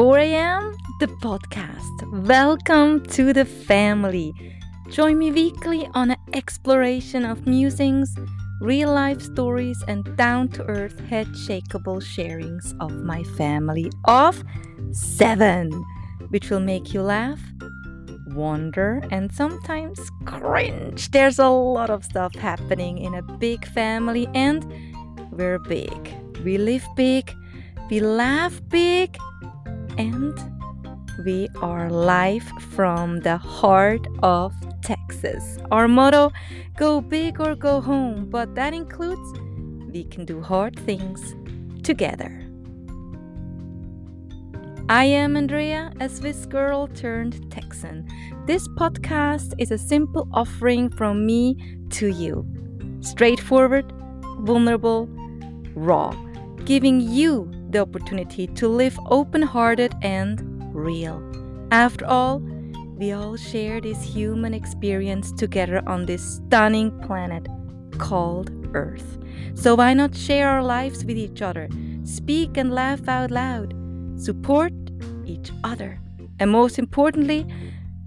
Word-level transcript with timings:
4 0.00 0.18
a.m., 0.20 0.74
the 0.98 1.08
podcast. 1.08 2.26
Welcome 2.26 3.04
to 3.08 3.34
the 3.34 3.44
family. 3.44 4.32
Join 4.88 5.18
me 5.18 5.30
weekly 5.30 5.90
on 5.92 6.12
an 6.12 6.16
exploration 6.32 7.26
of 7.26 7.46
musings, 7.46 8.16
real 8.62 8.94
life 8.94 9.20
stories, 9.20 9.84
and 9.88 10.16
down 10.16 10.48
to 10.52 10.64
earth, 10.64 10.98
head 11.00 11.26
shakeable 11.44 12.00
sharings 12.00 12.74
of 12.80 12.92
my 13.04 13.22
family 13.36 13.92
of 14.06 14.42
seven, 14.92 15.70
which 16.30 16.48
will 16.48 16.60
make 16.60 16.94
you 16.94 17.02
laugh, 17.02 17.42
wonder, 18.28 19.02
and 19.10 19.30
sometimes 19.30 20.00
cringe. 20.24 21.10
There's 21.10 21.38
a 21.38 21.50
lot 21.50 21.90
of 21.90 22.06
stuff 22.06 22.34
happening 22.36 22.96
in 22.96 23.14
a 23.14 23.20
big 23.20 23.66
family, 23.66 24.26
and 24.32 24.64
we're 25.30 25.58
big. 25.58 25.92
We 26.42 26.56
live 26.56 26.88
big, 26.96 27.36
we 27.90 28.00
laugh 28.00 28.62
big, 28.70 29.18
we 31.24 31.48
are 31.60 31.90
live 31.90 32.44
from 32.70 33.20
the 33.20 33.36
heart 33.36 34.06
of 34.22 34.54
Texas. 34.82 35.58
Our 35.70 35.86
motto 35.86 36.32
go 36.76 37.00
big 37.00 37.40
or 37.40 37.54
go 37.54 37.80
home, 37.80 38.30
but 38.30 38.54
that 38.54 38.72
includes 38.72 39.38
we 39.92 40.04
can 40.04 40.24
do 40.24 40.40
hard 40.40 40.78
things 40.78 41.34
together. 41.82 42.42
I 44.88 45.04
am 45.04 45.36
Andrea, 45.36 45.92
a 46.00 46.08
Swiss 46.08 46.46
girl 46.46 46.88
turned 46.88 47.50
Texan. 47.52 48.08
This 48.46 48.66
podcast 48.68 49.54
is 49.58 49.70
a 49.70 49.78
simple 49.78 50.28
offering 50.32 50.88
from 50.90 51.26
me 51.26 51.56
to 51.90 52.08
you. 52.08 52.46
Straightforward, 53.00 53.92
vulnerable, 54.40 55.06
raw, 55.74 56.10
giving 56.64 57.00
you 57.00 57.50
the 57.70 57.80
opportunity 57.80 58.46
to 58.48 58.68
live 58.68 58.98
open 59.10 59.42
hearted 59.42 59.94
and 60.02 60.49
real. 60.80 61.22
After 61.70 62.06
all, 62.06 62.42
we 62.96 63.12
all 63.12 63.36
share 63.36 63.80
this 63.80 64.02
human 64.02 64.52
experience 64.52 65.32
together 65.32 65.82
on 65.86 66.06
this 66.06 66.36
stunning 66.36 66.90
planet 67.00 67.46
called 67.98 68.50
Earth. 68.74 69.18
So 69.54 69.74
why 69.74 69.94
not 69.94 70.14
share 70.14 70.48
our 70.48 70.62
lives 70.62 71.04
with 71.04 71.16
each 71.16 71.42
other, 71.42 71.68
speak 72.04 72.56
and 72.56 72.72
laugh 72.72 73.08
out 73.08 73.30
loud, 73.30 73.74
support 74.16 74.72
each 75.24 75.50
other, 75.64 76.00
and 76.38 76.50
most 76.50 76.78
importantly, 76.78 77.46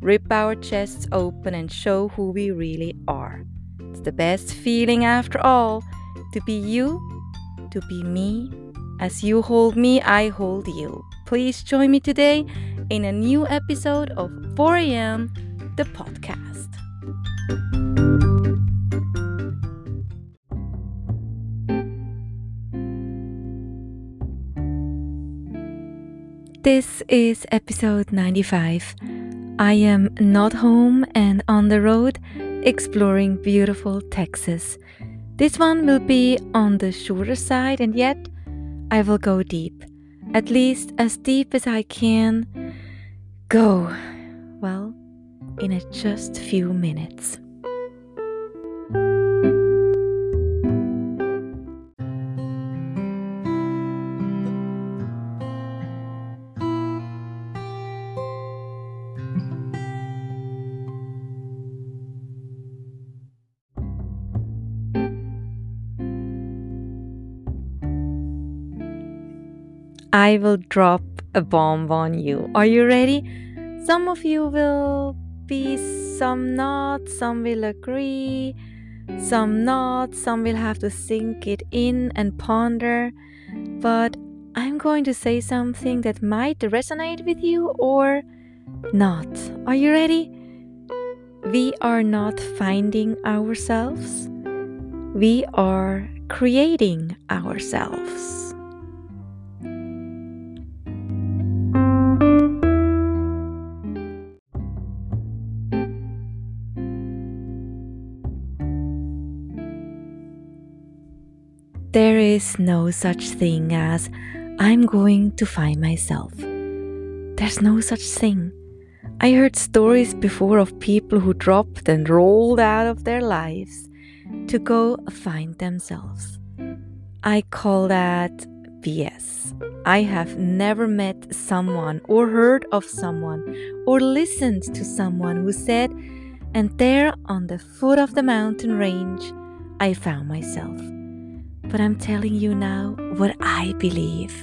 rip 0.01 0.31
our 0.31 0.55
chests 0.55 1.07
open 1.11 1.53
and 1.53 1.71
show 1.71 2.09
who 2.09 2.31
we 2.31 2.51
really 2.51 2.95
are. 3.07 3.45
It's 3.79 4.01
the 4.01 4.11
best 4.11 4.53
feeling 4.53 5.05
after 5.05 5.39
all 5.39 5.83
to 6.33 6.41
be 6.41 6.53
you, 6.53 6.99
to 7.71 7.81
be 7.87 8.03
me. 8.03 8.51
As 8.99 9.23
you 9.23 9.41
hold 9.41 9.75
me, 9.75 10.01
I 10.01 10.29
hold 10.29 10.67
you. 10.67 11.03
Please 11.33 11.63
join 11.63 11.89
me 11.89 11.99
today 11.99 12.45
in 12.91 13.05
a 13.05 13.11
new 13.11 13.47
episode 13.47 14.11
of 14.11 14.29
4 14.55 14.77
a.m. 14.77 15.33
the 15.77 15.83
podcast. 15.83 16.69
This 26.61 27.01
is 27.07 27.47
episode 27.51 28.11
95. 28.11 28.93
I 29.57 29.73
am 29.73 30.13
not 30.19 30.53
home 30.53 31.03
and 31.15 31.43
on 31.47 31.69
the 31.69 31.81
road 31.81 32.19
exploring 32.61 33.41
beautiful 33.41 34.01
Texas. 34.01 34.77
This 35.37 35.57
one 35.57 35.87
will 35.87 35.97
be 35.97 36.37
on 36.53 36.77
the 36.77 36.91
shorter 36.91 37.33
side, 37.33 37.81
and 37.81 37.95
yet 37.95 38.29
I 38.91 39.01
will 39.01 39.17
go 39.17 39.41
deep, 39.41 39.83
at 40.33 40.49
least 40.49 40.93
as 40.97 41.17
deep 41.17 41.53
as 41.53 41.67
I 41.67 41.83
can 41.83 42.73
go. 43.49 43.93
Well, 44.59 44.93
in 45.59 45.71
a 45.71 45.81
just 45.91 46.37
few 46.37 46.73
minutes. 46.73 47.37
I 70.13 70.37
will 70.37 70.57
drop 70.57 71.01
a 71.33 71.41
bomb 71.41 71.91
on 71.91 72.13
you. 72.13 72.51
Are 72.53 72.67
you 72.67 72.85
ready? 72.85 73.23
Some 73.83 74.07
of 74.07 74.23
you 74.23 74.45
will 74.45 75.15
be, 75.47 75.75
some 76.19 76.55
not, 76.55 77.09
some 77.09 77.41
will 77.41 77.63
agree, 77.63 78.55
some 79.17 79.65
not, 79.65 80.13
some 80.13 80.43
will 80.43 80.55
have 80.55 80.77
to 80.79 80.91
sink 80.91 81.47
it 81.47 81.63
in 81.71 82.11
and 82.15 82.37
ponder. 82.37 83.11
But 83.81 84.15
I'm 84.53 84.77
going 84.77 85.03
to 85.05 85.15
say 85.15 85.41
something 85.41 86.01
that 86.01 86.21
might 86.21 86.59
resonate 86.59 87.25
with 87.25 87.39
you 87.39 87.69
or 87.79 88.21
not. 88.93 89.25
Are 89.65 89.73
you 89.73 89.91
ready? 89.91 90.31
We 91.45 91.73
are 91.81 92.03
not 92.03 92.39
finding 92.39 93.17
ourselves, 93.25 94.29
we 95.15 95.43
are 95.55 96.07
creating 96.29 97.17
ourselves. 97.31 98.42
Is 112.33 112.57
no 112.57 112.89
such 112.89 113.29
thing 113.29 113.73
as 113.73 114.09
I'm 114.59 114.87
going 114.87 115.35
to 115.35 115.45
find 115.45 115.79
myself. 115.79 116.33
There's 117.37 117.61
no 117.61 117.79
such 117.79 118.01
thing. 118.01 118.51
I 119.21 119.33
heard 119.33 119.55
stories 119.55 120.15
before 120.15 120.57
of 120.57 120.79
people 120.79 121.19
who 121.19 121.35
dropped 121.35 121.87
and 121.87 122.09
rolled 122.09 122.59
out 122.59 122.87
of 122.87 123.03
their 123.03 123.21
lives 123.21 123.87
to 124.47 124.57
go 124.57 124.97
find 125.11 125.55
themselves. 125.59 126.39
I 127.23 127.43
call 127.51 127.87
that 127.89 128.35
BS. 128.81 129.53
I 129.85 130.01
have 130.01 130.35
never 130.37 130.87
met 130.87 131.35
someone 131.35 132.01
or 132.05 132.27
heard 132.27 132.65
of 132.71 132.83
someone 132.83 133.43
or 133.85 133.99
listened 133.99 134.63
to 134.73 134.83
someone 134.83 135.37
who 135.43 135.51
said, 135.51 135.91
and 136.55 136.75
there 136.79 137.13
on 137.25 137.45
the 137.45 137.59
foot 137.59 137.99
of 137.99 138.15
the 138.15 138.23
mountain 138.23 138.75
range, 138.75 139.23
I 139.79 139.93
found 139.93 140.27
myself 140.27 140.81
but 141.69 141.79
I'm 141.79 141.95
telling 141.95 142.35
you 142.35 142.53
now 142.53 142.95
what 143.17 143.35
I 143.39 143.73
believe. 143.79 144.33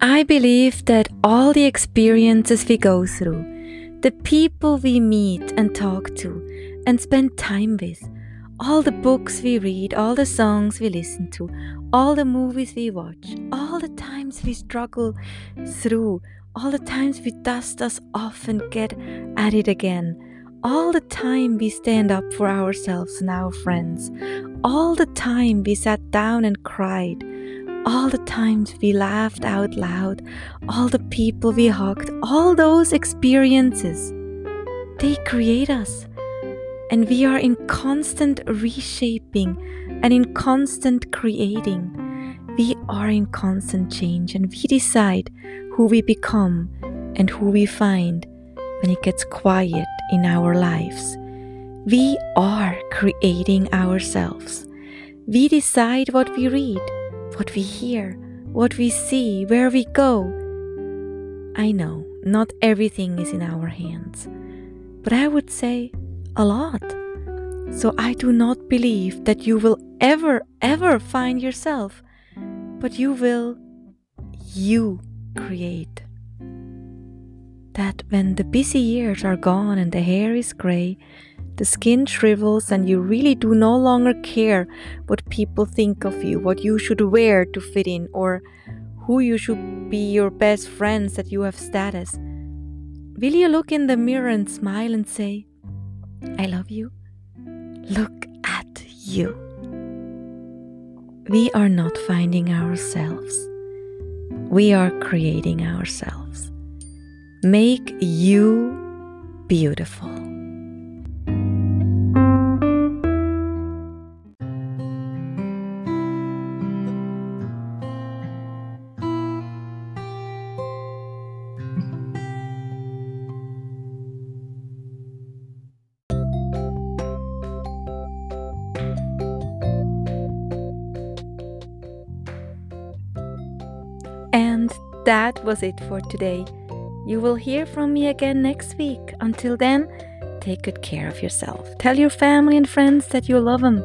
I 0.00 0.22
believe 0.22 0.84
that 0.86 1.08
all 1.22 1.52
the 1.52 1.64
experiences 1.64 2.66
we 2.66 2.78
go 2.78 3.06
through, 3.06 4.00
the 4.00 4.12
people 4.12 4.78
we 4.78 4.98
meet 4.98 5.52
and 5.58 5.74
talk 5.74 6.14
to 6.16 6.82
and 6.86 7.00
spend 7.00 7.36
time 7.36 7.76
with, 7.80 8.02
all 8.58 8.80
the 8.80 8.92
books 8.92 9.42
we 9.42 9.58
read, 9.58 9.92
all 9.92 10.14
the 10.14 10.24
songs 10.24 10.80
we 10.80 10.88
listen 10.88 11.30
to, 11.32 11.50
all 11.92 12.14
the 12.14 12.24
movies 12.24 12.72
we 12.74 12.90
watch, 12.90 13.36
all 13.52 13.78
the 13.78 13.88
times 13.90 14.42
we 14.42 14.54
struggle 14.54 15.14
through, 15.66 16.22
all 16.56 16.70
the 16.70 16.78
times 16.78 17.20
we 17.20 17.32
dust 17.42 17.82
us 17.82 18.00
off 18.14 18.48
and 18.48 18.62
get 18.70 18.94
at 19.36 19.52
it 19.52 19.68
again, 19.68 20.16
all 20.64 20.90
the 20.90 21.02
time 21.02 21.58
we 21.58 21.68
stand 21.68 22.10
up 22.10 22.24
for 22.32 22.48
ourselves 22.48 23.20
and 23.20 23.28
our 23.28 23.52
friends, 23.52 24.10
all 24.64 24.94
the 24.94 25.06
time 25.06 25.62
we 25.64 25.74
sat 25.74 26.10
down 26.10 26.46
and 26.46 26.62
cried, 26.62 27.22
all 27.84 28.08
the 28.08 28.24
times 28.24 28.74
we 28.80 28.94
laughed 28.94 29.44
out 29.44 29.74
loud, 29.74 30.26
all 30.66 30.88
the 30.88 31.04
people 31.10 31.52
we 31.52 31.68
hugged, 31.68 32.10
all 32.22 32.54
those 32.54 32.94
experiences, 32.94 34.14
they 34.98 35.14
create 35.26 35.68
us. 35.68 36.06
And 36.90 37.06
we 37.06 37.26
are 37.26 37.38
in 37.38 37.56
constant 37.66 38.40
reshaping 38.46 39.58
and 40.02 40.10
in 40.12 40.32
constant 40.32 41.12
creating. 41.12 42.05
We 42.58 42.74
are 42.88 43.10
in 43.10 43.26
constant 43.26 43.92
change 43.92 44.34
and 44.34 44.50
we 44.50 44.62
decide 44.62 45.30
who 45.72 45.84
we 45.84 46.00
become 46.00 46.70
and 47.14 47.28
who 47.28 47.50
we 47.50 47.66
find 47.66 48.24
when 48.80 48.90
it 48.90 49.02
gets 49.02 49.24
quiet 49.24 49.86
in 50.10 50.24
our 50.24 50.54
lives. 50.54 51.16
We 51.84 52.18
are 52.34 52.78
creating 52.92 53.72
ourselves. 53.74 54.66
We 55.26 55.48
decide 55.48 56.14
what 56.14 56.34
we 56.34 56.48
read, 56.48 56.80
what 57.36 57.54
we 57.54 57.60
hear, 57.60 58.12
what 58.52 58.78
we 58.78 58.88
see, 58.88 59.44
where 59.44 59.68
we 59.68 59.84
go. 59.86 60.24
I 61.56 61.72
know 61.72 62.06
not 62.24 62.52
everything 62.62 63.18
is 63.18 63.32
in 63.32 63.42
our 63.42 63.66
hands, 63.66 64.28
but 65.02 65.12
I 65.12 65.28
would 65.28 65.50
say 65.50 65.92
a 66.36 66.44
lot. 66.44 66.82
So 67.70 67.94
I 67.98 68.14
do 68.14 68.32
not 68.32 68.68
believe 68.68 69.26
that 69.26 69.46
you 69.46 69.58
will 69.58 69.78
ever, 70.00 70.42
ever 70.62 70.98
find 70.98 71.42
yourself, 71.42 72.02
but 72.78 72.98
you 72.98 73.12
will, 73.12 73.56
you 74.54 75.00
create. 75.36 76.02
That 77.72 78.02
when 78.08 78.36
the 78.36 78.44
busy 78.44 78.78
years 78.78 79.24
are 79.24 79.36
gone 79.36 79.78
and 79.78 79.92
the 79.92 80.00
hair 80.00 80.34
is 80.34 80.52
gray, 80.52 80.96
the 81.56 81.64
skin 81.64 82.06
shrivels, 82.06 82.70
and 82.70 82.88
you 82.88 83.00
really 83.00 83.34
do 83.34 83.54
no 83.54 83.76
longer 83.76 84.14
care 84.22 84.66
what 85.06 85.28
people 85.30 85.64
think 85.64 86.04
of 86.04 86.22
you, 86.22 86.38
what 86.38 86.62
you 86.62 86.78
should 86.78 87.00
wear 87.00 87.44
to 87.46 87.60
fit 87.60 87.86
in, 87.86 88.08
or 88.12 88.42
who 89.06 89.20
you 89.20 89.38
should 89.38 89.90
be 89.90 90.10
your 90.10 90.30
best 90.30 90.68
friends 90.68 91.14
that 91.14 91.32
you 91.32 91.42
have 91.42 91.56
status. 91.56 92.14
Will 93.18 93.34
you 93.34 93.48
look 93.48 93.72
in 93.72 93.86
the 93.86 93.96
mirror 93.96 94.28
and 94.28 94.50
smile 94.50 94.92
and 94.92 95.08
say, 95.08 95.46
I 96.38 96.46
love 96.46 96.70
you? 96.70 96.92
Look 97.88 98.26
at 98.44 98.84
you. 98.86 99.45
We 101.28 101.50
are 101.52 101.68
not 101.68 101.98
finding 102.06 102.50
ourselves, 102.50 103.36
we 104.48 104.72
are 104.72 104.92
creating 105.00 105.66
ourselves. 105.66 106.52
Make 107.42 107.92
you 108.00 109.44
beautiful. 109.48 110.25
And 134.36 134.70
that 135.06 135.42
was 135.46 135.62
it 135.62 135.80
for 135.88 136.02
today. 136.02 136.44
You 137.06 137.20
will 137.20 137.36
hear 137.36 137.64
from 137.64 137.94
me 137.94 138.08
again 138.08 138.42
next 138.42 138.76
week. 138.76 139.14
Until 139.20 139.56
then, 139.56 139.88
take 140.42 140.60
good 140.60 140.82
care 140.82 141.08
of 141.08 141.22
yourself. 141.22 141.66
Tell 141.78 141.96
your 141.96 142.10
family 142.10 142.58
and 142.58 142.68
friends 142.68 143.06
that 143.08 143.30
you 143.30 143.40
love 143.40 143.62
them. 143.62 143.78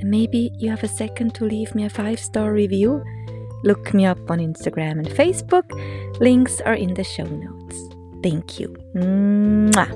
And 0.00 0.10
maybe 0.10 0.50
you 0.56 0.70
have 0.70 0.82
a 0.82 0.88
second 0.88 1.34
to 1.34 1.44
leave 1.44 1.74
me 1.74 1.84
a 1.84 1.90
five 1.90 2.18
star 2.18 2.54
review. 2.54 3.04
Look 3.64 3.92
me 3.92 4.06
up 4.06 4.30
on 4.30 4.38
Instagram 4.38 4.92
and 4.92 5.08
Facebook. 5.08 5.68
Links 6.20 6.62
are 6.62 6.74
in 6.74 6.94
the 6.94 7.04
show 7.04 7.26
notes. 7.26 7.76
Thank 8.22 8.58
you. 8.58 8.68
Mwah. 8.96 9.92